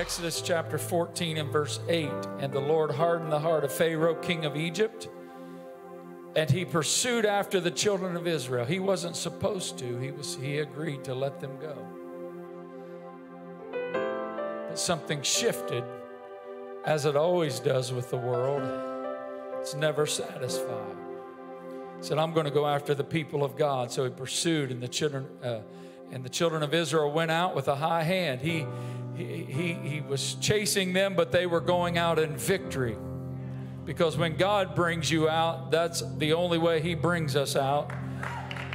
[0.00, 2.08] Exodus chapter 14 and verse 8.
[2.38, 5.10] And the Lord hardened the heart of Pharaoh, king of Egypt,
[6.34, 8.64] and he pursued after the children of Israel.
[8.64, 11.76] He wasn't supposed to, he, was, he agreed to let them go.
[14.70, 15.84] But something shifted,
[16.86, 18.62] as it always does with the world.
[19.60, 20.96] It's never satisfied.
[21.98, 23.92] He said, I'm going to go after the people of God.
[23.92, 25.26] So he pursued, and the children.
[25.44, 25.60] Uh,
[26.12, 28.40] and the children of Israel went out with a high hand.
[28.40, 28.66] He,
[29.24, 32.96] he, he, was chasing them, but they were going out in victory.
[33.84, 37.90] Because when God brings you out, that's the only way He brings us out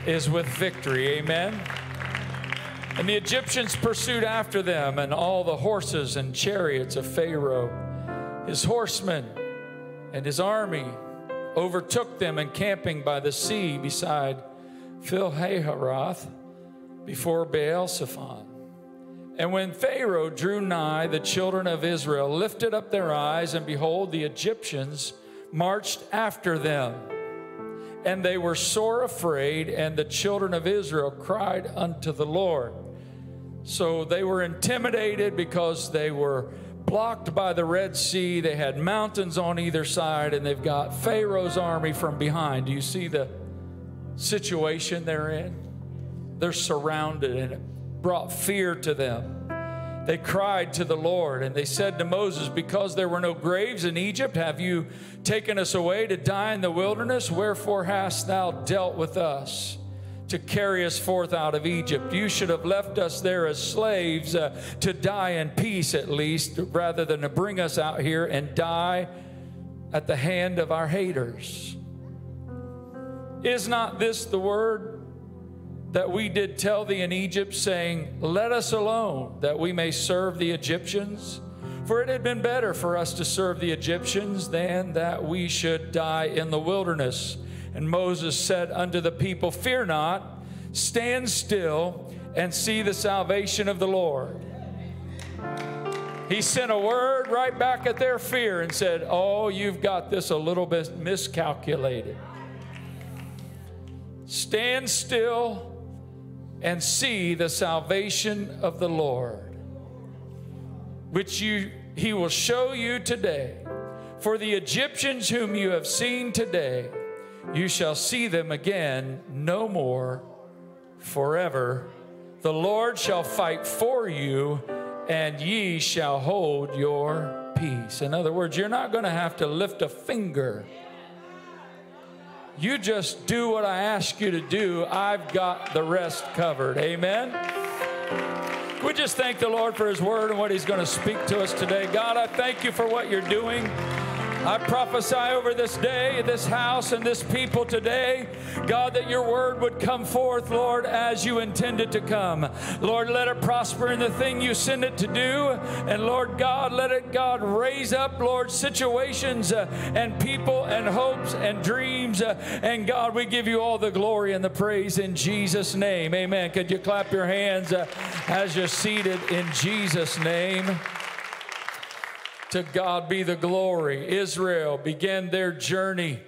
[0.05, 1.19] is with victory.
[1.19, 1.59] Amen.
[2.97, 7.69] And the Egyptians pursued after them, and all the horses and chariots of Pharaoh,
[8.47, 9.25] his horsemen,
[10.13, 10.85] and his army
[11.57, 14.41] overtook them encamping by the sea beside
[15.01, 16.25] Pihahiroth
[17.05, 18.54] before Baal Zephon.
[19.37, 24.11] And when Pharaoh drew nigh, the children of Israel lifted up their eyes, and behold,
[24.11, 25.13] the Egyptians
[25.51, 26.95] marched after them.
[28.05, 32.73] And they were sore afraid, and the children of Israel cried unto the Lord.
[33.63, 36.51] So they were intimidated because they were
[36.85, 38.39] blocked by the Red Sea.
[38.39, 42.67] They had mountains on either side, and they've got Pharaoh's army from behind.
[42.67, 43.27] Do you see the
[44.15, 45.55] situation they're in?
[46.37, 47.61] They're surrounded, and it
[48.05, 49.47] brought fear to them.
[50.05, 53.83] They cried to the Lord, and they said to Moses, Because there were no graves
[53.83, 54.85] in Egypt, have you
[55.23, 57.31] taken us away to die in the wilderness?
[57.31, 59.79] Wherefore hast thou dealt with us?
[60.27, 62.11] to carry us forth out of Egypt.
[62.11, 66.59] You should have left us there as slaves uh, to die in peace, at least,
[66.71, 69.07] rather than to bring us out here and die
[69.93, 71.77] at the hand of our haters.
[73.43, 75.04] Is not this the word
[75.95, 80.37] that we did tell thee in Egypt, saying, Let us alone, that we may serve
[80.37, 81.39] the Egyptians?
[81.85, 85.93] For it had been better for us to serve the Egyptians than that we should
[85.93, 87.37] die in the wilderness.
[87.73, 93.79] And Moses said unto the people, Fear not, stand still and see the salvation of
[93.79, 94.43] the Lord.
[96.27, 100.29] He sent a word right back at their fear and said, Oh, you've got this
[100.29, 102.17] a little bit miscalculated.
[104.25, 105.71] Stand still
[106.65, 109.55] and see the salvation of the Lord,
[111.11, 113.57] which you, he will show you today.
[114.17, 116.89] For the Egyptians whom you have seen today,
[117.53, 120.23] you shall see them again no more
[120.97, 121.87] forever.
[122.41, 124.59] The Lord shall fight for you,
[125.07, 128.01] and ye shall hold your peace.
[128.01, 130.65] In other words, you're not going to have to lift a finger
[132.57, 134.85] you just do what I ask you to do.
[134.85, 136.77] I've got the rest covered.
[136.77, 137.33] Amen.
[138.83, 141.39] We just thank the Lord for His word and what He's going to speak to
[141.39, 141.87] us today.
[141.91, 143.69] God, I thank you for what you're doing.
[144.45, 148.27] I prophesy over this day, this house, and this people today,
[148.67, 152.47] God, that your word would come forth, Lord, as you intended to come.
[152.79, 155.47] Lord, let it prosper in the thing you send it to do.
[155.87, 161.33] And Lord God, let it, God, raise up, Lord, situations uh, and people and hopes
[161.33, 162.21] and dreams.
[162.21, 166.13] Uh, and God, we give you all the glory and the praise in Jesus' name.
[166.13, 166.51] Amen.
[166.51, 167.87] Could you clap your hands uh,
[168.27, 170.77] as you're seated in Jesus' name?
[172.55, 174.07] To God be the glory.
[174.07, 176.21] Israel began their journey,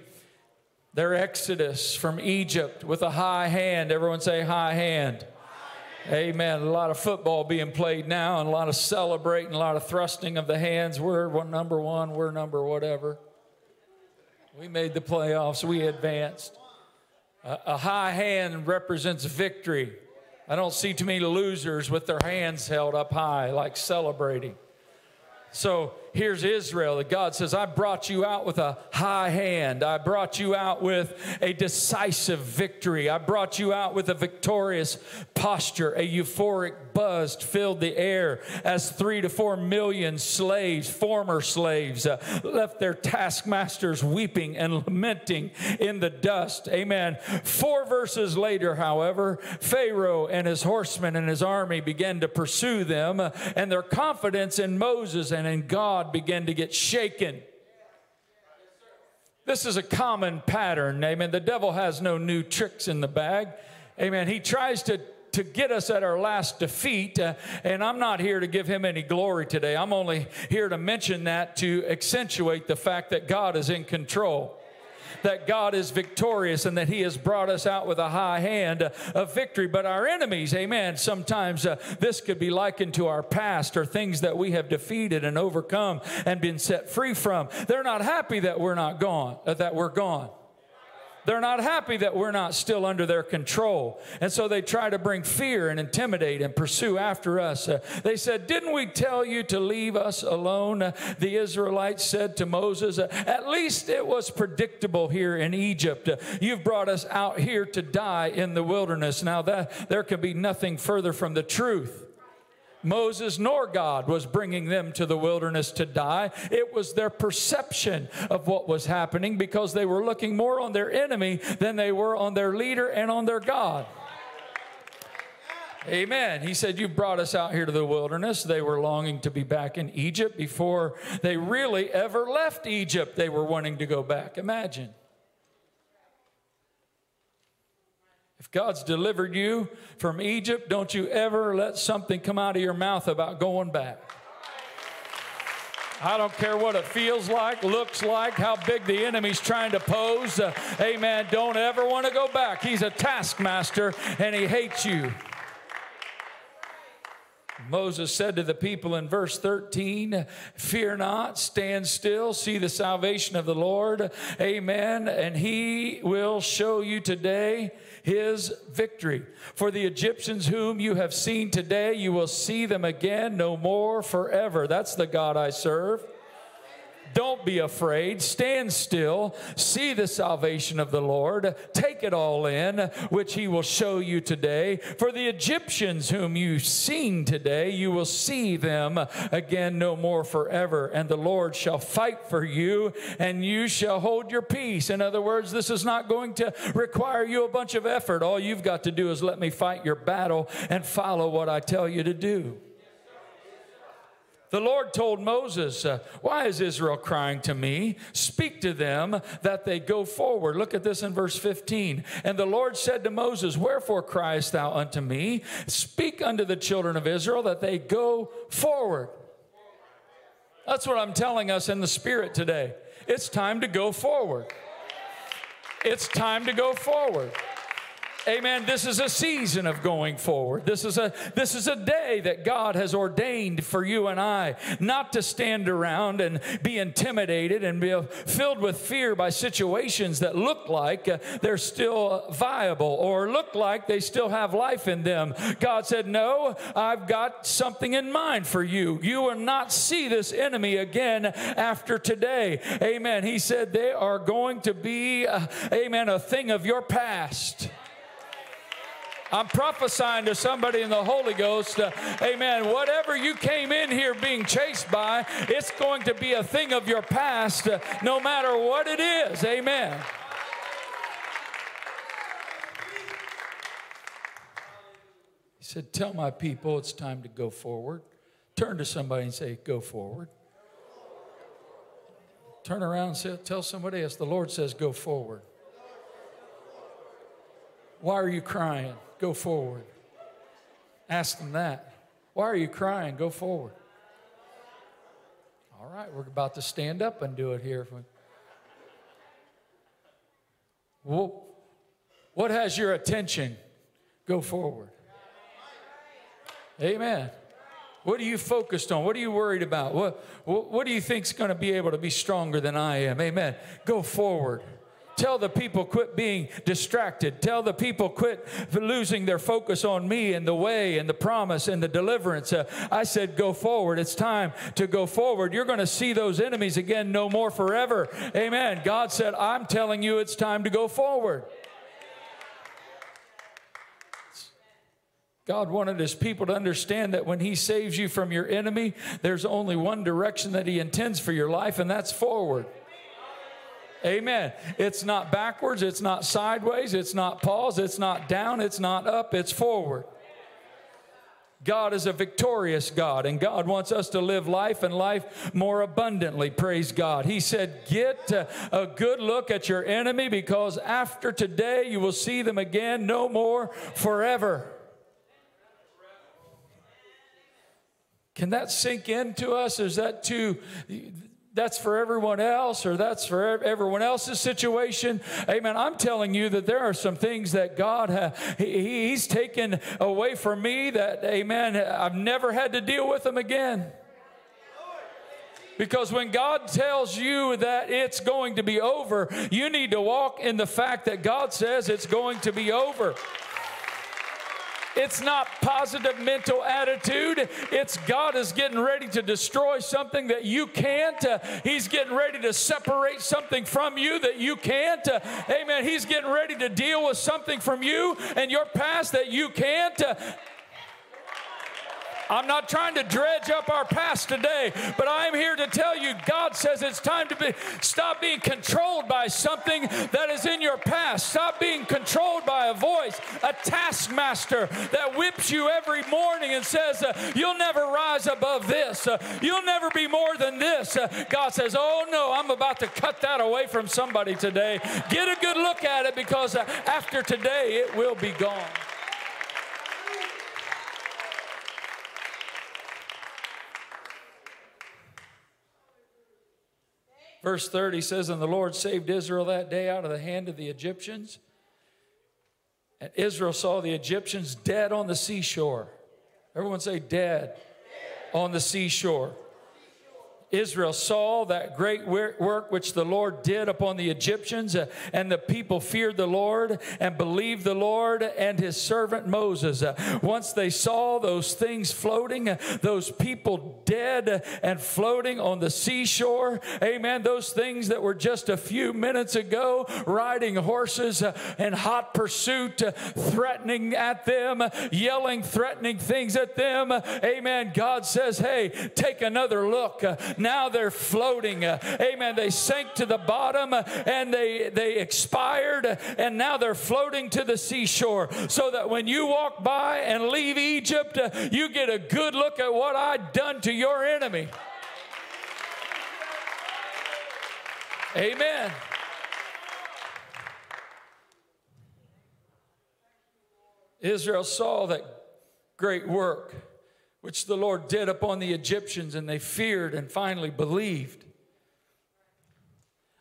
[0.92, 3.90] their exodus from Egypt with a high hand.
[3.90, 5.26] Everyone say, high hand.
[6.10, 6.60] Amen.
[6.60, 9.86] A lot of football being played now, and a lot of celebrating, a lot of
[9.86, 11.00] thrusting of the hands.
[11.00, 13.16] We're number one, we're number whatever.
[14.60, 16.58] We made the playoffs, we advanced.
[17.42, 19.94] A, a high hand represents victory.
[20.46, 24.56] I don't see too many losers with their hands held up high, like celebrating.
[25.50, 29.82] So here's Israel that God says, I brought you out with a high hand.
[29.82, 33.08] I brought you out with a decisive victory.
[33.08, 34.98] I brought you out with a victorious
[35.34, 35.92] posture.
[35.92, 42.20] A euphoric buzz filled the air as three to four million slaves, former slaves, uh,
[42.42, 46.68] left their taskmasters weeping and lamenting in the dust.
[46.68, 47.16] Amen.
[47.44, 53.20] Four verses later, however, Pharaoh and his horsemen and his army began to pursue them,
[53.20, 57.40] uh, and their confidence in Moses and in God God began to get shaken.
[59.46, 61.02] This is a common pattern.
[61.02, 61.32] Amen.
[61.32, 63.48] The devil has no new tricks in the bag.
[64.00, 64.28] Amen.
[64.28, 65.00] He tries to
[65.32, 67.18] to get us at our last defeat.
[67.18, 67.34] Uh,
[67.64, 69.76] and I'm not here to give him any glory today.
[69.76, 74.57] I'm only here to mention that to accentuate the fact that God is in control.
[75.22, 78.82] That God is victorious and that He has brought us out with a high hand
[78.82, 79.66] of victory.
[79.66, 84.20] But our enemies, amen, sometimes uh, this could be likened to our past or things
[84.20, 87.48] that we have defeated and overcome and been set free from.
[87.66, 90.30] They're not happy that we're not gone, uh, that we're gone.
[91.28, 94.00] They're not happy that we're not still under their control.
[94.18, 97.68] And so they try to bring fear and intimidate and pursue after us.
[97.68, 100.80] Uh, they said, Didn't we tell you to leave us alone?
[100.80, 106.08] Uh, the Israelites said to Moses, uh, At least it was predictable here in Egypt.
[106.08, 109.22] Uh, you've brought us out here to die in the wilderness.
[109.22, 112.07] Now, that, there can be nothing further from the truth.
[112.82, 116.30] Moses nor God was bringing them to the wilderness to die.
[116.50, 120.92] It was their perception of what was happening because they were looking more on their
[120.92, 123.86] enemy than they were on their leader and on their God.
[125.88, 126.42] Amen.
[126.42, 128.42] He said, You brought us out here to the wilderness.
[128.42, 133.16] They were longing to be back in Egypt before they really ever left Egypt.
[133.16, 134.36] They were wanting to go back.
[134.36, 134.90] Imagine.
[138.40, 139.68] If God's delivered you
[139.98, 143.98] from Egypt, don't you ever let something come out of your mouth about going back.
[146.00, 149.80] I don't care what it feels like, looks like, how big the enemy's trying to
[149.80, 150.38] pose.
[150.38, 151.26] Uh, amen.
[151.32, 152.62] Don't ever want to go back.
[152.62, 155.12] He's a taskmaster and he hates you.
[157.68, 163.34] Moses said to the people in verse 13, Fear not, stand still, see the salvation
[163.34, 164.12] of the Lord.
[164.40, 165.08] Amen.
[165.08, 167.72] And he will show you today
[168.08, 169.22] his victory.
[169.54, 174.02] For the Egyptians whom you have seen today, you will see them again no more
[174.02, 174.66] forever.
[174.66, 176.04] That's the God I serve.
[177.14, 178.22] Don't be afraid.
[178.22, 179.34] Stand still.
[179.56, 181.54] See the salvation of the Lord.
[181.72, 184.76] Take it all in, which he will show you today.
[184.76, 188.98] For the Egyptians whom you've seen today, you will see them
[189.32, 190.86] again no more forever.
[190.86, 194.90] And the Lord shall fight for you, and you shall hold your peace.
[194.90, 198.22] In other words, this is not going to require you a bunch of effort.
[198.22, 201.60] All you've got to do is let me fight your battle and follow what I
[201.60, 202.58] tell you to do.
[204.50, 207.96] The Lord told Moses, uh, Why is Israel crying to me?
[208.12, 210.56] Speak to them that they go forward.
[210.56, 212.04] Look at this in verse 15.
[212.24, 215.42] And the Lord said to Moses, Wherefore criest thou unto me?
[215.66, 219.10] Speak unto the children of Israel that they go forward.
[220.66, 222.74] That's what I'm telling us in the Spirit today.
[223.06, 224.46] It's time to go forward.
[225.84, 227.32] It's time to go forward.
[228.26, 228.66] Amen.
[228.66, 230.66] This is a season of going forward.
[230.66, 234.56] This is a this is a day that God has ordained for you and I,
[234.80, 240.36] not to stand around and be intimidated and be filled with fear by situations that
[240.36, 245.34] look like uh, they're still viable or look like they still have life in them.
[245.60, 248.98] God said, "No, I've got something in mind for you.
[249.00, 253.24] You will not see this enemy again after today." Amen.
[253.24, 257.70] He said they are going to be uh, amen a thing of your past.
[259.30, 261.78] I'm prophesying to somebody in the Holy Ghost.
[261.78, 261.90] Uh,
[262.22, 262.72] amen.
[262.72, 266.88] Whatever you came in here being chased by, it's going to be a thing of
[266.88, 269.44] your past, uh, no matter what it is.
[269.44, 270.00] Amen.
[275.58, 278.02] He said, Tell my people it's time to go forward.
[278.56, 280.28] Turn to somebody and say, Go forward.
[282.64, 285.40] Turn around and say, tell somebody else, the Lord says, Go forward.
[288.00, 288.94] Why are you crying?
[289.18, 289.84] Go forward.
[291.08, 291.94] Ask them that.
[292.34, 293.16] Why are you crying?
[293.16, 293.72] Go forward.
[295.80, 297.86] All right, we're about to stand up and do it here.
[301.04, 301.44] Well,
[302.34, 303.56] what has your attention?
[304.26, 304.90] Go forward.
[306.80, 307.30] Amen.
[308.04, 309.04] What are you focused on?
[309.04, 309.94] What are you worried about?
[309.94, 312.76] What, what, what do you think is going to be able to be stronger than
[312.76, 313.20] I am?
[313.20, 313.56] Amen.
[313.84, 314.62] Go forward.
[315.18, 317.42] Tell the people quit being distracted.
[317.42, 321.66] Tell the people quit losing their focus on me and the way and the promise
[321.66, 322.52] and the deliverance.
[322.52, 323.98] Uh, I said, go forward.
[323.98, 325.52] It's time to go forward.
[325.52, 328.08] You're going to see those enemies again no more forever.
[328.36, 328.80] Amen.
[328.84, 331.42] God said, I'm telling you it's time to go forward.
[335.46, 339.44] God wanted his people to understand that when he saves you from your enemy, there's
[339.44, 342.66] only one direction that he intends for your life, and that's forward.
[344.04, 344.52] Amen.
[344.78, 349.34] It's not backwards, it's not sideways, it's not pause, it's not down, it's not up,
[349.34, 350.04] it's forward.
[351.64, 355.82] God is a victorious God, and God wants us to live life and life more
[355.82, 356.50] abundantly.
[356.50, 357.26] Praise God.
[357.26, 362.42] He said, Get a good look at your enemy because after today you will see
[362.42, 364.70] them again no more forever.
[368.36, 369.80] Can that sink into us?
[369.80, 370.58] Is that too
[371.54, 375.20] that's for everyone else or that's for everyone else's situation.
[375.48, 375.76] Amen.
[375.76, 380.34] I'm telling you that there are some things that God, ha, he, He's taken away
[380.34, 383.86] from me that, amen, I've never had to deal with them again.
[385.78, 390.40] Because when God tells you that it's going to be over, you need to walk
[390.40, 393.14] in the fact that God says it's going to be over.
[394.98, 397.48] It's not positive mental attitude.
[397.70, 401.24] It's God is getting ready to destroy something that you can't.
[401.24, 405.06] Uh, he's getting ready to separate something from you that you can't.
[405.06, 405.84] Uh, amen.
[405.84, 410.02] He's getting ready to deal with something from you and your past that you can't.
[410.02, 410.16] Uh,
[412.30, 416.14] I'm not trying to dredge up our past today, but I'm here to tell you
[416.26, 419.82] God says it's time to be, stop being controlled by something
[420.12, 421.30] that is in your past.
[421.30, 427.02] Stop being controlled by a voice, a taskmaster that whips you every morning and says,
[427.02, 429.06] uh, You'll never rise above this.
[429.06, 430.96] Uh, you'll never be more than this.
[430.96, 434.80] Uh, God says, Oh no, I'm about to cut that away from somebody today.
[435.10, 438.64] Get a good look at it because uh, after today, it will be gone.
[447.48, 450.58] Verse 30 says, And the Lord saved Israel that day out of the hand of
[450.58, 451.38] the Egyptians.
[453.00, 455.88] And Israel saw the Egyptians dead on the seashore.
[456.54, 457.08] Everyone say, dead,
[457.54, 457.56] dead.
[458.34, 459.32] on the seashore.
[460.50, 465.36] Israel saw that great work which the Lord did upon the Egyptians, uh, and the
[465.36, 469.82] people feared the Lord and believed the Lord and his servant Moses.
[469.82, 475.70] Uh, once they saw those things floating, uh, those people dead and floating on the
[475.70, 481.22] seashore, amen, those things that were just a few minutes ago riding horses
[481.58, 482.82] in hot pursuit,
[483.16, 487.72] threatening at them, yelling threatening things at them, amen.
[487.74, 490.02] God says, hey, take another look
[490.38, 491.64] now they're floating.
[491.64, 492.36] Uh, amen.
[492.36, 497.44] They sank to the bottom uh, and they, they expired, and now they're floating to
[497.44, 498.28] the seashore.
[498.48, 502.58] So that when you walk by and leave Egypt, uh, you get a good look
[502.58, 504.48] at what I've done to your enemy.
[508.16, 508.70] Amen.
[514.00, 515.02] Israel saw that
[515.76, 516.54] great work
[517.20, 521.24] which the Lord did upon the Egyptians, and they feared and finally believed.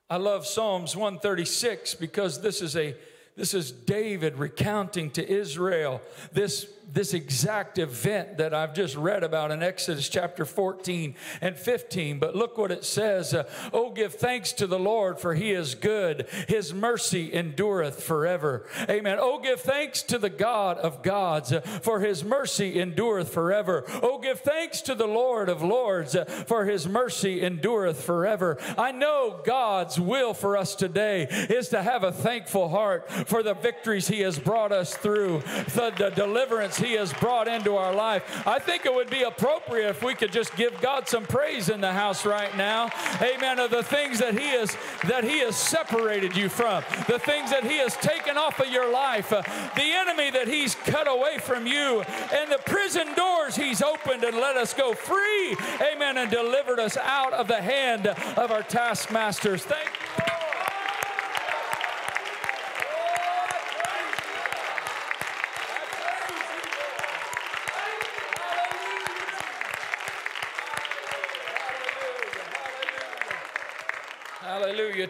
[0.09, 2.95] I love Psalms 136 because this is a
[3.37, 6.01] this is David recounting to Israel
[6.33, 12.19] this this exact event that I've just read about in Exodus chapter 14 and 15.
[12.19, 15.75] But look what it says uh, Oh, give thanks to the Lord, for he is
[15.75, 16.27] good.
[16.47, 18.67] His mercy endureth forever.
[18.89, 19.17] Amen.
[19.19, 23.83] Oh, give thanks to the God of gods, uh, for his mercy endureth forever.
[24.01, 28.57] Oh, give thanks to the Lord of lords, uh, for his mercy endureth forever.
[28.77, 33.53] I know God's will for us today is to have a thankful heart for the
[33.53, 35.41] victories he has brought us through,
[35.75, 38.47] the, the deliverance he has brought into our life.
[38.47, 41.81] I think it would be appropriate if we could just give God some praise in
[41.81, 42.89] the house right now.
[43.21, 43.59] Amen.
[43.59, 47.63] Of the things that he has that he has separated you from, the things that
[47.63, 49.41] he has taken off of your life, uh,
[49.75, 52.01] the enemy that he's cut away from you,
[52.33, 55.55] and the prison doors he's opened and let us go free.
[55.81, 56.17] Amen.
[56.17, 59.63] And delivered us out of the hand of our taskmasters.
[59.63, 59.89] Thank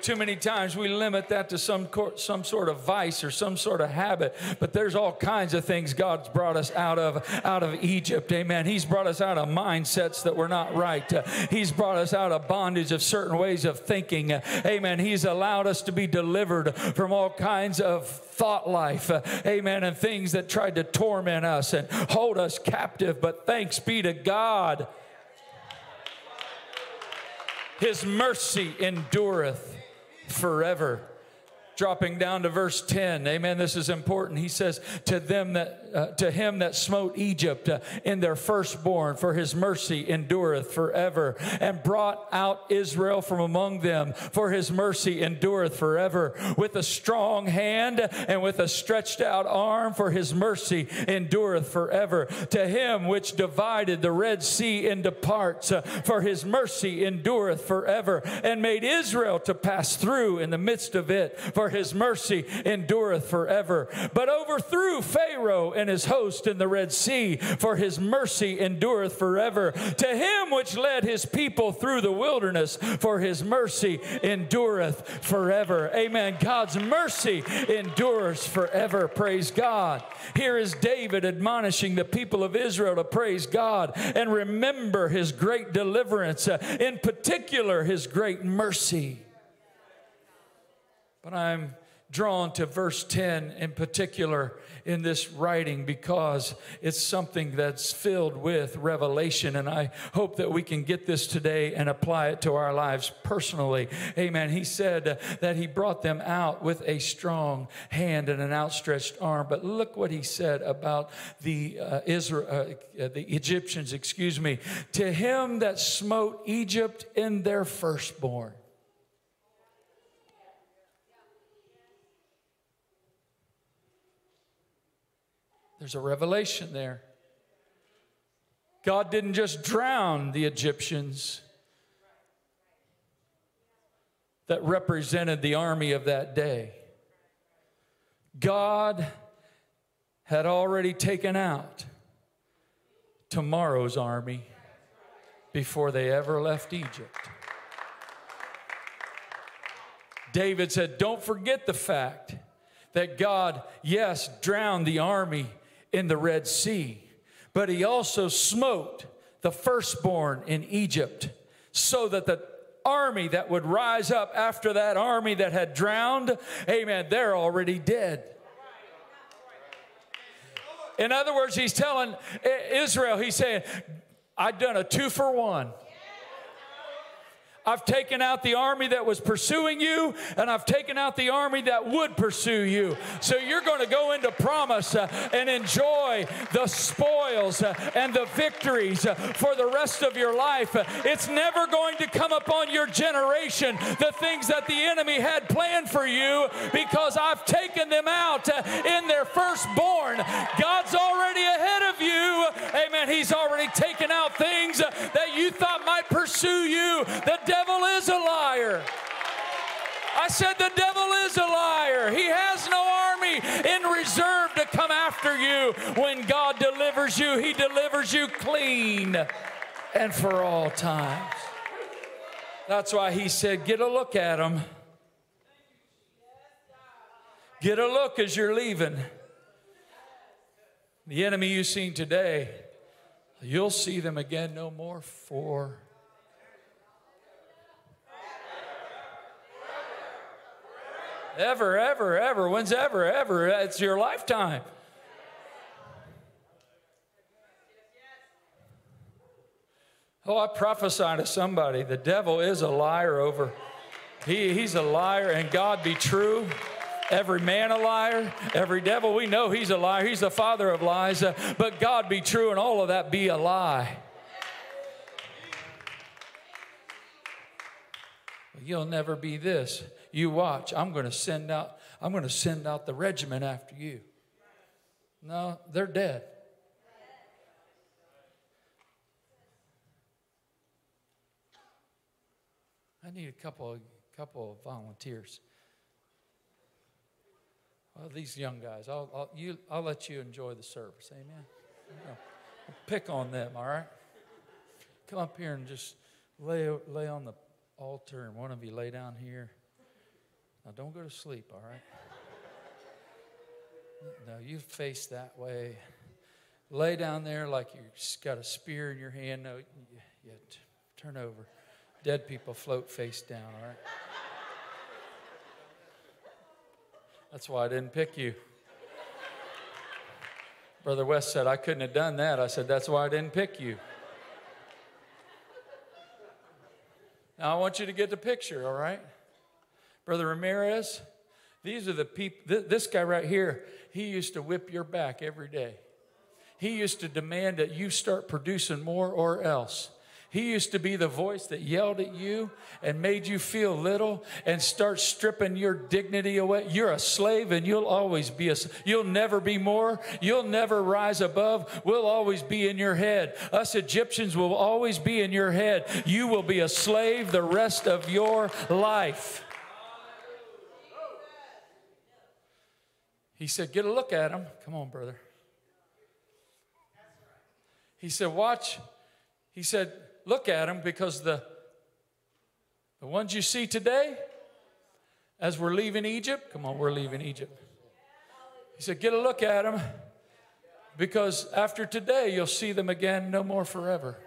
[0.02, 3.82] Too many times we limit that to some, some sort of vice or some sort
[3.82, 7.84] of habit, but there's all kinds of things God's brought us out of out of
[7.84, 8.32] Egypt.
[8.32, 8.66] Amen.
[8.66, 11.12] He's brought us out of mindsets that were not right.
[11.12, 14.32] Uh, he's brought us out of bondage of certain ways of thinking.
[14.32, 15.00] Uh, amen.
[15.00, 19.10] He's allowed us to be delivered from all kinds of thought life.
[19.10, 19.84] Uh, amen.
[19.84, 23.22] And things that tried to torment us and hold us captive.
[23.22, 24.88] But thanks be to God
[27.80, 29.77] his mercy endureth
[30.28, 31.02] forever.
[31.76, 34.40] Dropping down to verse 10 amen this is important.
[34.40, 39.16] He says to them that uh, to him that smote egypt uh, in their firstborn
[39.16, 45.22] for his mercy endureth forever and brought out israel from among them for his mercy
[45.22, 50.88] endureth forever with a strong hand and with a stretched out arm for his mercy
[51.08, 57.06] endureth forever to him which divided the red sea into parts uh, for his mercy
[57.06, 61.94] endureth forever and made israel to pass through in the midst of it for his
[61.94, 63.88] mercy endureth forever.
[64.14, 69.72] But overthrew Pharaoh and his host in the Red Sea, for his mercy endureth forever.
[69.72, 75.92] To him which led his people through the wilderness, for his mercy endureth forever.
[75.94, 76.38] Amen.
[76.40, 79.08] God's mercy endures forever.
[79.08, 80.04] Praise God.
[80.36, 85.74] Here is David admonishing the people of Israel to praise God and remember his great
[85.74, 89.20] deliverance, uh, in particular, his great mercy.
[91.22, 91.76] But I'm
[92.12, 94.58] drawn to verse 10 in particular
[94.88, 99.56] in this writing because it's something that's filled with revelation.
[99.56, 103.12] And I hope that we can get this today and apply it to our lives
[103.24, 103.90] personally.
[104.18, 104.50] Amen.
[104.50, 109.48] He said that he brought them out with a strong hand and an outstretched arm.
[109.50, 111.10] But look what he said about
[111.42, 114.60] the uh, Israel, uh, the Egyptians, excuse me.
[114.94, 118.54] To him that smote Egypt in their firstborn.
[125.88, 127.02] There's a revelation there.
[128.84, 131.40] God didn't just drown the Egyptians
[134.48, 136.74] that represented the army of that day.
[138.38, 139.08] God
[140.24, 141.86] had already taken out
[143.30, 144.44] tomorrow's army
[145.54, 147.30] before they ever left Egypt.
[150.34, 152.36] David said, Don't forget the fact
[152.92, 155.46] that God, yes, drowned the army
[155.92, 157.04] in the Red Sea,
[157.54, 159.06] but he also smote
[159.42, 161.30] the firstborn in Egypt
[161.72, 162.44] so that the
[162.86, 166.38] army that would rise up after that army that had drowned,
[166.70, 168.24] amen, they're already dead.
[170.98, 172.16] In other words, he's telling
[172.72, 173.62] Israel, he's saying,
[174.38, 175.72] I've done a two for one.
[177.68, 181.64] I've taken out the army that was pursuing you, and I've taken out the army
[181.64, 182.96] that would pursue you.
[183.20, 188.26] So you're going to go into promise uh, and enjoy the spoils uh, and the
[188.36, 190.78] victories uh, for the rest of your life.
[191.04, 195.90] It's never going to come upon your generation the things that the enemy had planned
[195.90, 200.18] for you because I've taken them out uh, in their firstborn.
[200.58, 202.48] God's already ahead of you.
[202.88, 203.10] Amen.
[203.10, 207.04] He's already taken out things uh, that you thought might pursue you.
[207.06, 208.84] The devil is a liar.
[210.20, 212.12] I said, The devil is a liar.
[212.12, 215.74] He has no army in reserve to come after you.
[215.96, 219.18] When God delivers you, He delivers you clean
[219.96, 221.34] and for all times.
[222.68, 224.62] That's why He said, Get a look at him.
[227.60, 228.98] Get a look as you're leaving.
[231.08, 232.50] The enemy you've seen today,
[233.42, 235.78] you'll see them again no more for
[241.38, 242.50] Ever, ever, ever.
[242.50, 243.48] When's ever, ever?
[243.48, 244.64] It's your lifetime.
[250.26, 253.54] Oh, I prophesy to somebody the devil is a liar over.
[254.26, 256.48] He, he's a liar, and God be true.
[257.10, 260.06] Every man a liar, every devil, we know he's a liar.
[260.06, 263.28] He's the father of lies, uh, but God be true, and all of that be
[263.28, 263.96] a lie.
[268.62, 269.84] You'll never be this.
[270.12, 270.74] You watch.
[270.74, 271.78] I'm going to send out.
[272.02, 274.02] I'm going to send out the regiment after you.
[275.22, 276.24] No, they're dead.
[283.06, 283.80] I need a couple of
[284.18, 285.40] couple of volunteers.
[287.96, 291.12] Well, these young guys, I'll, I'll, you, I'll let you enjoy the service.
[291.14, 291.44] Amen.
[292.88, 293.86] pick on them, all right?
[295.08, 295.96] Come up here and just
[296.40, 297.34] lay, lay on the
[297.78, 299.52] altar, and one of you lay down here.
[300.68, 301.80] Now, don't go to sleep, all right?
[304.28, 305.78] Now, you face that way.
[306.70, 309.44] Lay down there like you've got a spear in your hand.
[309.44, 309.60] No,
[310.26, 310.34] yeah,
[310.98, 311.48] turn over.
[312.04, 313.78] Dead people float face down, all right?
[317.32, 318.36] That's why I didn't pick you.
[320.84, 322.42] Brother West said, I couldn't have done that.
[322.42, 323.78] I said, That's why I didn't pick you.
[327.40, 329.00] Now, I want you to get the picture, all right?
[330.08, 331.02] Brother Ramirez,
[331.64, 335.22] these are the people, th- this guy right here, he used to whip your back
[335.22, 335.76] every day.
[336.60, 339.90] He used to demand that you start producing more or else.
[340.30, 344.24] He used to be the voice that yelled at you and made you feel little
[344.46, 346.68] and start stripping your dignity away.
[346.70, 350.00] You're a slave and you'll always be a you'll never be more.
[350.22, 351.82] You'll never rise above.
[351.84, 353.36] We'll always be in your head.
[353.52, 355.86] Us Egyptians will always be in your head.
[356.06, 359.44] You will be a slave the rest of your life.
[363.38, 364.46] He said, Get a look at him.
[364.66, 365.16] Come on, brother.
[367.98, 368.80] He said, Watch.
[369.52, 369.94] He said,
[370.26, 371.42] Look at him because the,
[373.00, 374.18] the ones you see today,
[375.40, 377.62] as we're leaving Egypt, come on, we're leaving Egypt.
[378.76, 379.80] He said, Get a look at them
[380.98, 384.18] because after today, you'll see them again no more forever.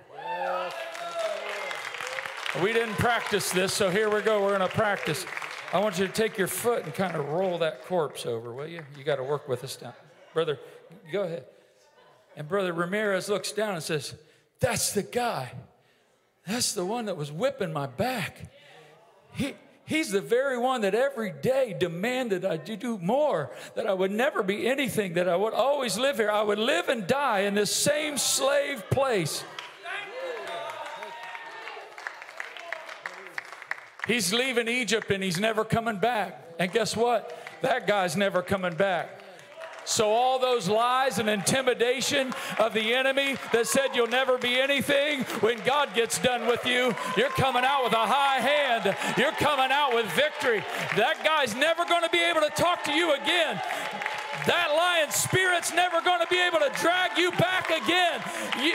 [2.63, 4.43] We didn't practice this, so here we go.
[4.43, 5.25] We're going to practice.
[5.73, 8.67] I want you to take your foot and kind of roll that corpse over, will
[8.67, 8.83] you?
[8.99, 9.95] You got to work with us now.
[10.35, 10.59] Brother,
[11.13, 11.45] go ahead.
[12.37, 14.15] And Brother Ramirez looks down and says,
[14.59, 15.53] That's the guy.
[16.47, 18.51] That's the one that was whipping my back.
[19.33, 19.55] He,
[19.91, 24.45] He's the very one that every day demanded I do more, that I would never
[24.45, 26.31] be anything, that I would always live here.
[26.31, 29.43] I would live and die in this same slave place.
[34.11, 36.43] He's leaving Egypt and he's never coming back.
[36.59, 37.39] And guess what?
[37.63, 39.21] That guy's never coming back.
[39.85, 45.23] So, all those lies and intimidation of the enemy that said you'll never be anything,
[45.41, 48.97] when God gets done with you, you're coming out with a high hand.
[49.17, 50.63] You're coming out with victory.
[50.97, 53.61] That guy's never going to be able to talk to you again.
[54.47, 58.21] That lion spirit's never going to be able to drag you back again.
[58.61, 58.75] You,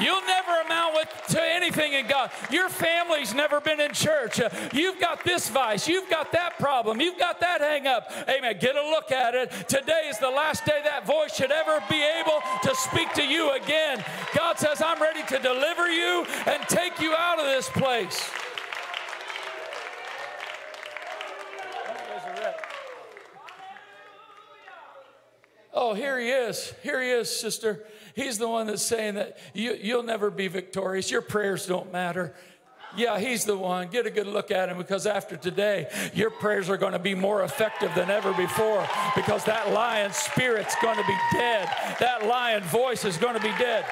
[0.00, 2.30] You'll never amount with, to anything in God.
[2.50, 4.40] Your family's never been in church.
[4.40, 5.86] Uh, you've got this vice.
[5.86, 7.00] You've got that problem.
[7.00, 8.10] You've got that hang up.
[8.28, 8.56] Amen.
[8.58, 9.50] Get a look at it.
[9.68, 13.52] Today is the last day that voice should ever be able to speak to you
[13.52, 14.02] again.
[14.34, 18.30] God says, I'm ready to deliver you and take you out of this place.
[25.74, 26.74] Oh, here he is.
[26.82, 27.84] Here he is, sister.
[28.14, 31.10] He's the one that's saying that you, you'll never be victorious.
[31.10, 32.34] Your prayers don't matter.
[32.96, 33.88] Yeah, he's the one.
[33.88, 37.14] Get a good look at him because after today, your prayers are going to be
[37.14, 41.68] more effective than ever before because that lion spirit's going to be dead.
[42.00, 43.84] That lion voice is going to be dead.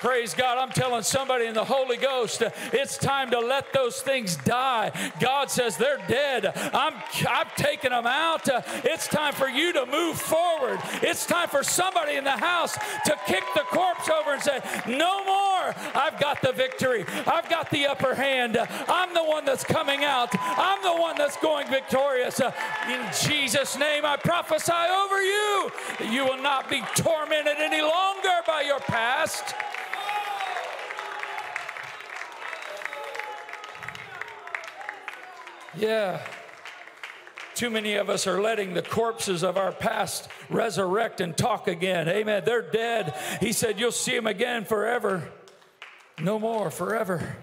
[0.00, 0.56] Praise God.
[0.56, 4.92] I'm telling somebody in the Holy Ghost, it's time to let those things die.
[5.20, 6.46] God says they're dead.
[6.72, 6.94] I'm,
[7.28, 8.48] I've taken them out.
[8.84, 10.78] It's time for you to move forward.
[11.02, 15.22] It's time for somebody in the house to kick the corpse over and say, No
[15.24, 15.74] more.
[15.94, 17.04] I've got the victory.
[17.26, 18.56] I've got the upper hand.
[18.56, 20.30] I'm the one that's coming out.
[20.40, 22.40] I'm the one that's going victorious.
[22.40, 25.70] In Jesus' name, I prophesy over you
[26.10, 29.54] you will not be tormented any longer by your past.
[35.76, 36.20] Yeah.
[37.54, 42.08] Too many of us are letting the corpses of our past resurrect and talk again.
[42.08, 42.42] Amen.
[42.44, 43.14] They're dead.
[43.40, 45.30] He said, You'll see them again forever.
[46.20, 47.36] No more, forever.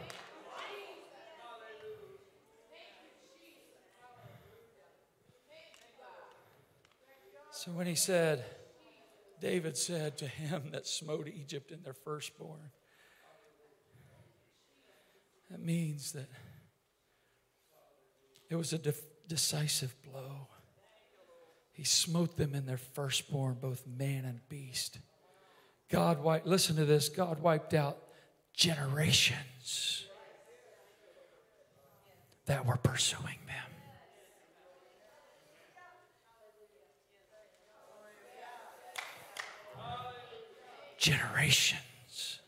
[7.51, 8.45] So when he said,
[9.41, 12.71] David said to him that smote Egypt in their firstborn,
[15.49, 16.27] that means that
[18.49, 18.93] it was a de-
[19.27, 20.47] decisive blow.
[21.71, 24.99] He smote them in their firstborn, both man and beast.
[25.89, 27.97] God wiped, listen to this, God wiped out
[28.53, 30.05] generations
[32.45, 33.55] that were pursuing them.
[40.97, 42.39] Generations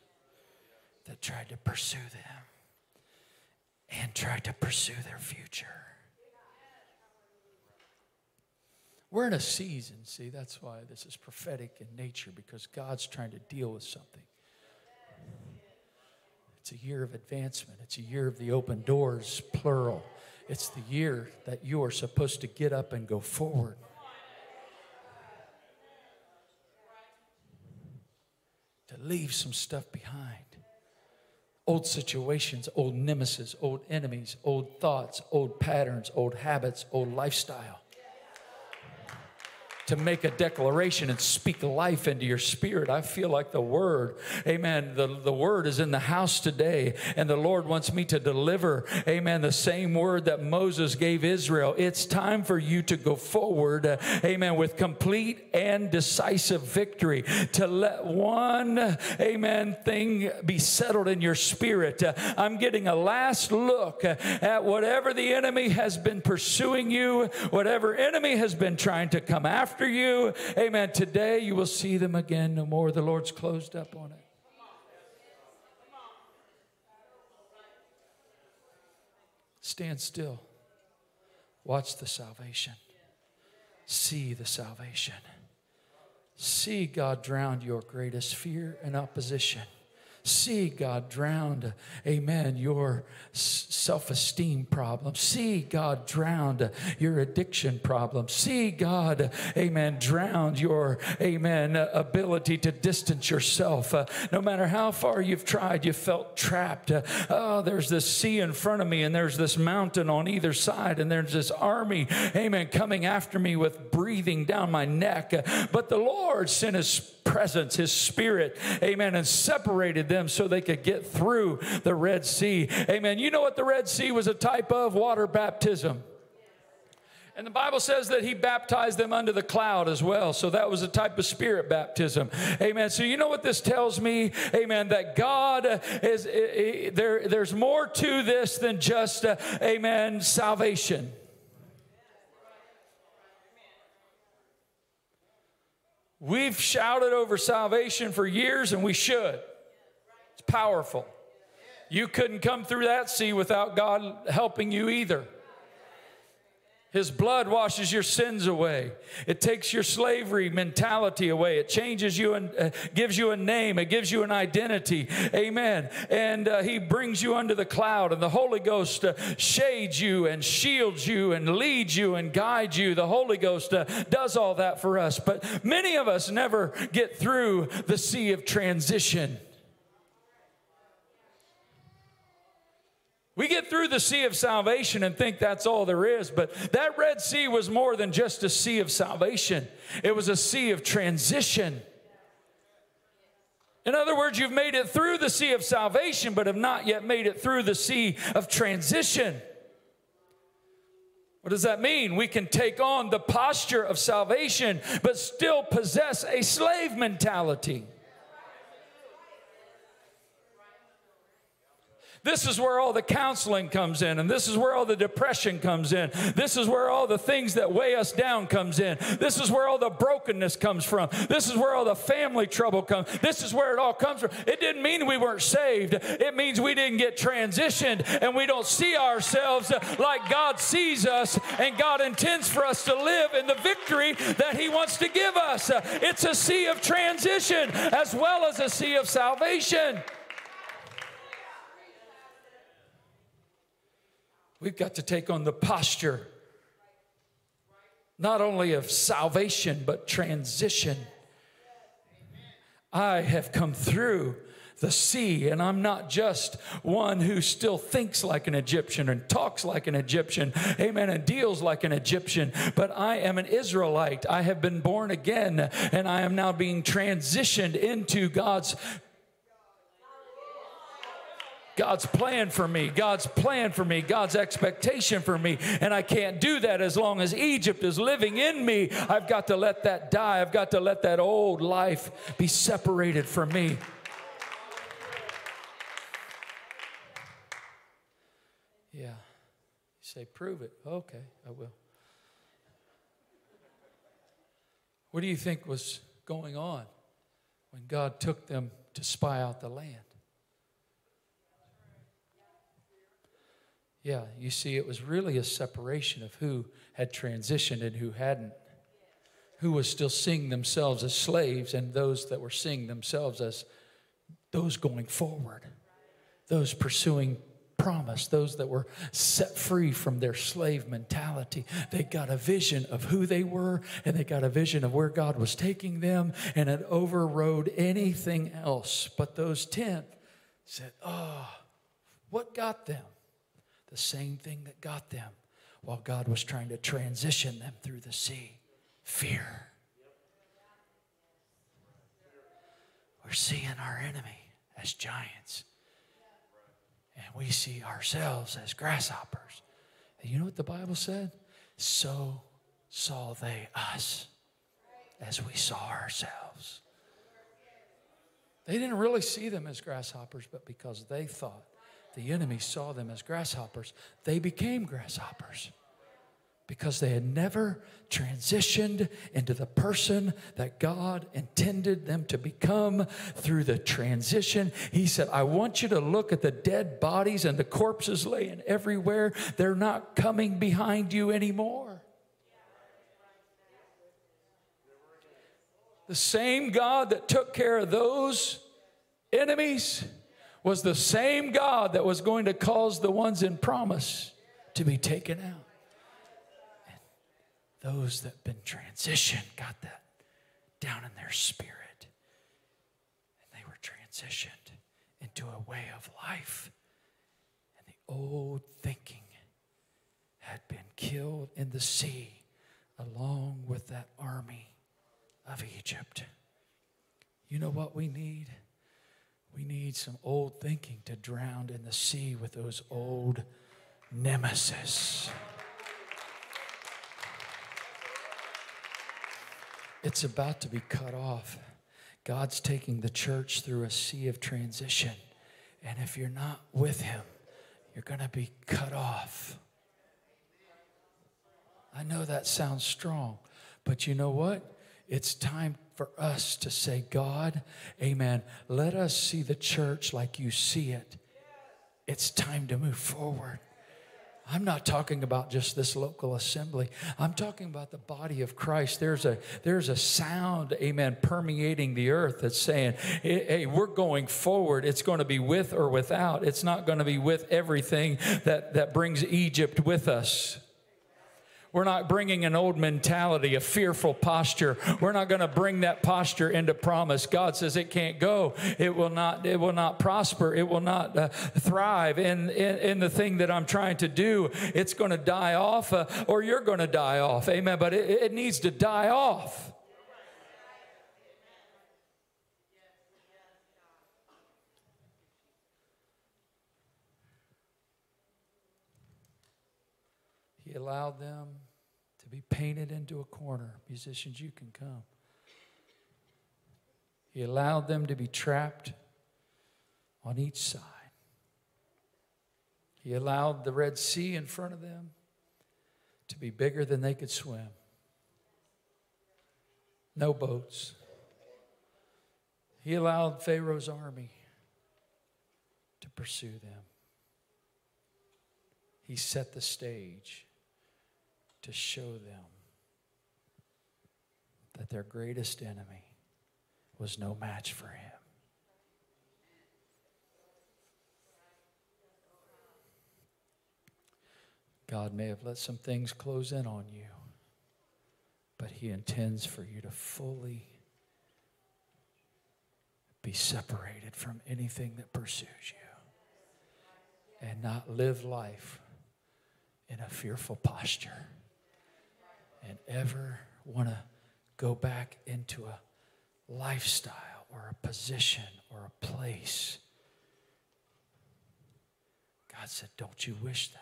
[1.05, 2.43] that tried to pursue them
[3.91, 5.88] and tried to pursue their future.
[9.11, 13.31] We're in a season, see, that's why this is prophetic in nature, because God's trying
[13.31, 14.21] to deal with something.
[16.61, 20.03] It's a year of advancement, it's a year of the open doors, plural.
[20.47, 23.77] It's the year that you are supposed to get up and go forward.
[28.89, 30.45] To leave some stuff behind
[31.67, 37.81] old situations, old nemesis, old enemies, old thoughts, old patterns, old habits, old lifestyle
[39.89, 42.91] to make a declaration and speak life into your spirit.
[42.91, 47.27] I feel like the word, amen, the, the word is in the house today, and
[47.27, 51.73] the Lord wants me to deliver, amen, the same word that Moses gave Israel.
[51.75, 57.23] It's time for you to go forward, uh, amen, with complete and decisive victory,
[57.53, 62.03] to let one, amen, thing be settled in your spirit.
[62.03, 67.95] Uh, I'm getting a last look at whatever the enemy has been pursuing you, whatever
[67.95, 70.33] enemy has been trying to come after after you.
[70.57, 70.91] Amen.
[70.91, 72.91] Today you will see them again no more.
[72.91, 74.17] The Lord's closed up on it.
[79.61, 80.41] Stand still.
[81.63, 82.73] Watch the salvation.
[83.85, 85.13] see the salvation.
[86.35, 89.61] See God drown your greatest fear and opposition
[90.29, 91.73] See God drowned,
[92.05, 95.15] amen, your self esteem problem.
[95.15, 98.27] See God drowned your addiction problem.
[98.29, 103.93] See God, amen, drowned your, amen, ability to distance yourself.
[103.93, 106.91] Uh, no matter how far you've tried, you felt trapped.
[106.91, 110.53] Uh, oh, there's this sea in front of me, and there's this mountain on either
[110.53, 115.33] side, and there's this army, amen, coming after me with breathing down my neck.
[115.33, 120.61] Uh, but the Lord sent his presence, His Spirit, amen, and separated them so they
[120.61, 122.67] could get through the Red Sea.
[122.89, 123.19] Amen.
[123.19, 124.95] You know what the Red Sea was a type of?
[124.95, 126.03] Water baptism.
[127.35, 130.33] And the Bible says that he baptized them under the cloud as well.
[130.33, 132.29] So that was a type of spirit baptism.
[132.59, 132.89] Amen.
[132.89, 134.33] So you know what this tells me?
[134.53, 134.89] Amen.
[134.89, 135.65] That God
[136.03, 141.13] is, there, there's more to this than just, uh, amen, salvation.
[146.19, 149.39] We've shouted over salvation for years, and we should.
[150.33, 151.05] It's powerful.
[151.89, 155.25] You couldn't come through that sea without God helping you either.
[156.91, 158.93] His blood washes your sins away.
[159.27, 161.59] It takes your slavery mentality away.
[161.59, 163.77] It changes you and uh, gives you a name.
[163.77, 165.07] It gives you an identity.
[165.35, 165.91] Amen.
[166.09, 170.25] And uh, He brings you under the cloud, and the Holy Ghost uh, shades you
[170.25, 172.95] and shields you and leads you and guides you.
[172.95, 175.19] The Holy Ghost uh, does all that for us.
[175.19, 179.37] But many of us never get through the sea of transition.
[183.39, 186.97] We get through the sea of salvation and think that's all there is, but that
[186.97, 189.65] Red Sea was more than just a sea of salvation,
[190.03, 191.81] it was a sea of transition.
[193.85, 197.05] In other words, you've made it through the sea of salvation, but have not yet
[197.05, 199.41] made it through the sea of transition.
[201.39, 202.17] What does that mean?
[202.17, 207.87] We can take on the posture of salvation, but still possess a slave mentality.
[212.23, 215.57] This is where all the counseling comes in, and this is where all the depression
[215.57, 216.11] comes in.
[216.35, 218.97] This is where all the things that weigh us down comes in.
[219.19, 221.09] This is where all the brokenness comes from.
[221.29, 223.07] This is where all the family trouble comes.
[223.19, 224.31] This is where it all comes from.
[224.45, 225.93] It didn't mean we weren't saved.
[225.93, 231.39] It means we didn't get transitioned and we don't see ourselves like God sees us
[231.57, 235.37] and God intends for us to live in the victory that he wants to give
[235.37, 235.71] us.
[235.73, 240.01] It's a sea of transition as well as a sea of salvation.
[244.59, 246.27] We've got to take on the posture
[248.19, 250.97] not only of salvation, but transition.
[252.91, 254.35] I have come through
[254.81, 259.63] the sea, and I'm not just one who still thinks like an Egyptian and talks
[259.63, 264.25] like an Egyptian, amen, and deals like an Egyptian, but I am an Israelite.
[264.29, 265.59] I have been born again,
[265.91, 268.75] and I am now being transitioned into God's
[271.79, 275.57] God's plan for me, God's plan for me, God's expectation for me.
[275.79, 278.91] And I can't do that as long as Egypt is living in me.
[278.91, 280.41] I've got to let that die.
[280.41, 283.77] I've got to let that old life be separated from me.
[288.91, 289.05] Yeah.
[289.05, 289.13] You
[290.01, 290.73] say, prove it.
[290.85, 291.71] Okay, I will.
[295.11, 296.83] What do you think was going on
[297.71, 300.08] when God took them to spy out the land?
[304.03, 308.53] Yeah, you see, it was really a separation of who had transitioned and who hadn't.
[309.59, 313.65] Who was still seeing themselves as slaves and those that were seeing themselves as
[314.51, 315.63] those going forward,
[316.47, 317.37] those pursuing
[317.77, 321.65] promise, those that were set free from their slave mentality.
[321.91, 325.09] They got a vision of who they were and they got a vision of where
[325.09, 329.09] God was taking them, and it overrode anything else.
[329.17, 330.03] But those 10
[330.65, 331.49] said, Oh,
[332.29, 333.03] what got them?
[333.89, 335.31] The same thing that got them
[335.81, 338.59] while God was trying to transition them through the sea
[339.03, 339.67] fear.
[343.25, 345.63] We're seeing our enemy as giants,
[347.15, 349.61] and we see ourselves as grasshoppers.
[350.21, 351.31] And you know what the Bible said?
[351.77, 352.41] So
[352.89, 354.27] saw they us
[355.21, 356.81] as we saw ourselves.
[358.65, 361.63] They didn't really see them as grasshoppers, but because they thought
[362.15, 363.93] the enemy saw them as grasshoppers,
[364.23, 365.71] they became grasshoppers
[366.69, 373.63] because they had never transitioned into the person that God intended them to become through
[373.63, 374.71] the transition.
[374.91, 378.61] He said, I want you to look at the dead bodies and the corpses laying
[378.67, 379.33] everywhere.
[379.57, 382.03] They're not coming behind you anymore.
[386.07, 388.63] The same God that took care of those
[389.33, 390.03] enemies
[390.63, 394.31] was the same God that was going to cause the ones in promise
[394.75, 395.65] to be taken out.
[396.89, 400.01] And those that have been transitioned got that
[400.79, 402.07] down in their spirit.
[403.41, 404.49] And they were transitioned
[405.21, 406.71] into a way of life.
[407.77, 409.23] And the old thinking
[410.39, 412.43] had been killed in the sea
[412.97, 414.71] along with that army
[415.47, 416.23] of Egypt.
[417.47, 418.47] You know what we need?
[419.55, 423.43] We need some old thinking to drown in the sea with those old
[424.11, 425.29] nemesis.
[430.03, 431.57] It's about to be cut off.
[432.23, 435.13] God's taking the church through a sea of transition.
[435.83, 437.21] And if you're not with Him,
[437.93, 439.57] you're going to be cut off.
[441.95, 443.39] I know that sounds strong,
[443.83, 444.77] but you know what?
[445.07, 447.61] It's time for us to say, God,
[448.01, 448.41] amen.
[448.69, 451.17] Let us see the church like you see it.
[452.07, 453.59] It's time to move forward.
[454.49, 456.87] I'm not talking about just this local assembly.
[457.19, 459.01] I'm talking about the body of Christ.
[459.01, 464.85] There's a there's a sound, amen, permeating the earth that's saying, "Hey, we're going forward.
[464.85, 466.45] It's going to be with or without.
[466.45, 470.61] It's not going to be with everything that that brings Egypt with us."
[471.71, 474.75] We're not bringing an old mentality, a fearful posture.
[474.99, 477.27] We're not going to bring that posture into promise.
[477.27, 478.55] God says it can't go.
[478.79, 479.45] It will not.
[479.45, 480.55] It will not prosper.
[480.55, 484.49] It will not uh, thrive in, in, in the thing that I'm trying to do.
[484.73, 487.47] It's going to die off, uh, or you're going to die off.
[487.47, 487.77] Amen.
[487.77, 489.68] But it, it needs to die off.
[500.69, 501.47] He allowed them
[502.21, 503.79] to be painted into a corner.
[503.89, 505.01] Musicians, you can come.
[507.31, 508.93] He allowed them to be trapped
[510.23, 510.83] on each side.
[513.03, 515.09] He allowed the Red Sea in front of them
[516.27, 517.69] to be bigger than they could swim.
[520.15, 520.93] No boats.
[522.83, 524.29] He allowed Pharaoh's army
[526.01, 526.83] to pursue them.
[529.07, 530.45] He set the stage
[531.61, 532.45] to show them
[534.77, 536.13] that their greatest enemy
[536.97, 538.11] was no match for him.
[544.89, 547.05] God may have let some things close in on you,
[548.57, 550.65] but He intends for you to fully
[553.21, 555.75] be separated from anything that pursues you
[557.47, 558.79] and not live life
[559.89, 561.27] in a fearful posture
[562.67, 563.97] and ever want to
[564.57, 565.79] go back into a
[566.47, 569.77] lifestyle or a position or a place.
[572.51, 573.79] God said, Don't you wish that?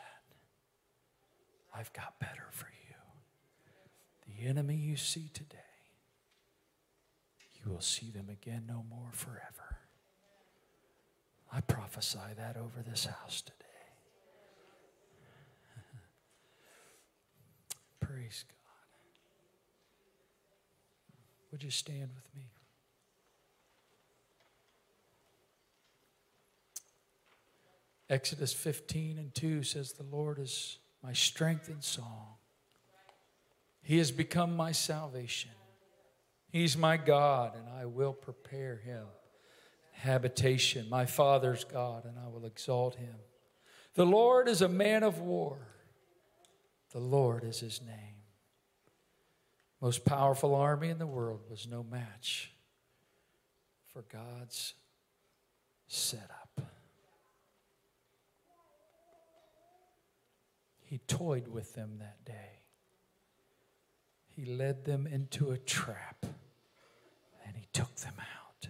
[1.74, 2.96] I've got better for you.
[4.28, 5.58] The enemy you see today,
[7.54, 9.78] you will see them again no more forever.
[11.52, 13.56] I prophesy that over this house today.
[18.00, 18.57] Praise God.
[21.52, 22.50] Would you stand with me?
[28.10, 32.36] Exodus 15 and 2 says, The Lord is my strength and song.
[33.82, 35.52] He has become my salvation.
[36.50, 39.06] He's my God, and I will prepare him
[39.98, 43.16] habitation, my Father's God, and I will exalt him.
[43.96, 45.58] The Lord is a man of war.
[46.92, 48.17] The Lord is his name
[49.82, 52.52] most powerful army in the world was no match
[53.94, 54.74] for God's
[55.88, 56.62] setup.
[60.84, 62.64] He toyed with them that day.
[64.30, 66.26] He led them into a trap
[67.46, 68.68] and he took them out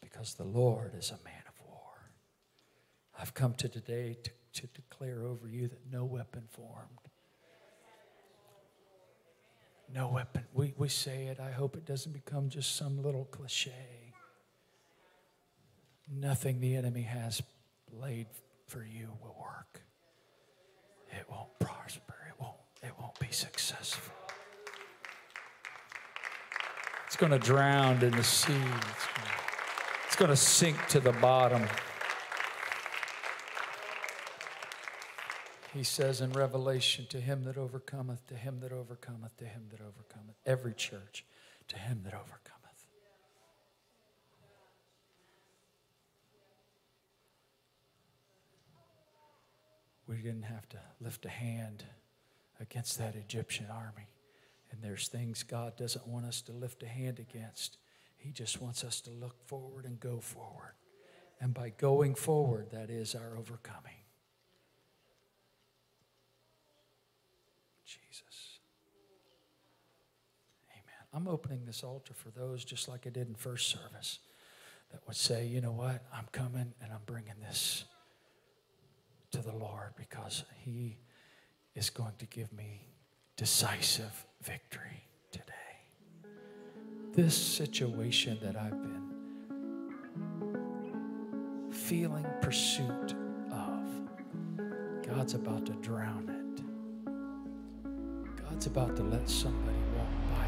[0.00, 2.10] because the Lord is a man of war.
[3.18, 6.98] I've come to today to, to declare over you that no weapon formed
[9.92, 10.44] no weapon.
[10.52, 11.38] We, we say it.
[11.40, 14.14] I hope it doesn't become just some little cliche.
[16.12, 17.42] Nothing the enemy has
[17.92, 18.26] laid
[18.66, 19.82] for you will work.
[21.10, 22.14] It won't prosper.
[22.28, 24.14] It won't, it won't be successful.
[27.06, 28.52] It's going to drown in the sea.
[30.06, 31.62] It's going to sink to the bottom.
[35.74, 39.80] He says in Revelation, to him that overcometh, to him that overcometh, to him that
[39.80, 40.36] overcometh.
[40.46, 41.24] Every church.
[41.66, 42.86] to him that overcometh.
[50.06, 51.84] We didn't have to lift a hand
[52.60, 54.08] against that Egyptian army.
[54.70, 57.78] And there's things God doesn't want us to lift a hand against.
[58.16, 60.74] He just wants us to look forward and go forward.
[61.40, 64.04] And by going forward, that is our overcoming.
[67.84, 68.58] Jesus.
[70.72, 71.03] Amen.
[71.14, 74.18] I'm opening this altar for those, just like I did in first service,
[74.90, 77.84] that would say, you know what, I'm coming and I'm bringing this
[79.30, 80.98] to the Lord because He
[81.76, 82.88] is going to give me
[83.36, 85.44] decisive victory today.
[87.12, 89.12] This situation that I've been
[91.70, 93.14] feeling pursuit
[93.52, 93.82] of,
[95.06, 96.62] God's about to drown it.
[98.42, 100.08] God's about to let somebody walk
[100.38, 100.46] by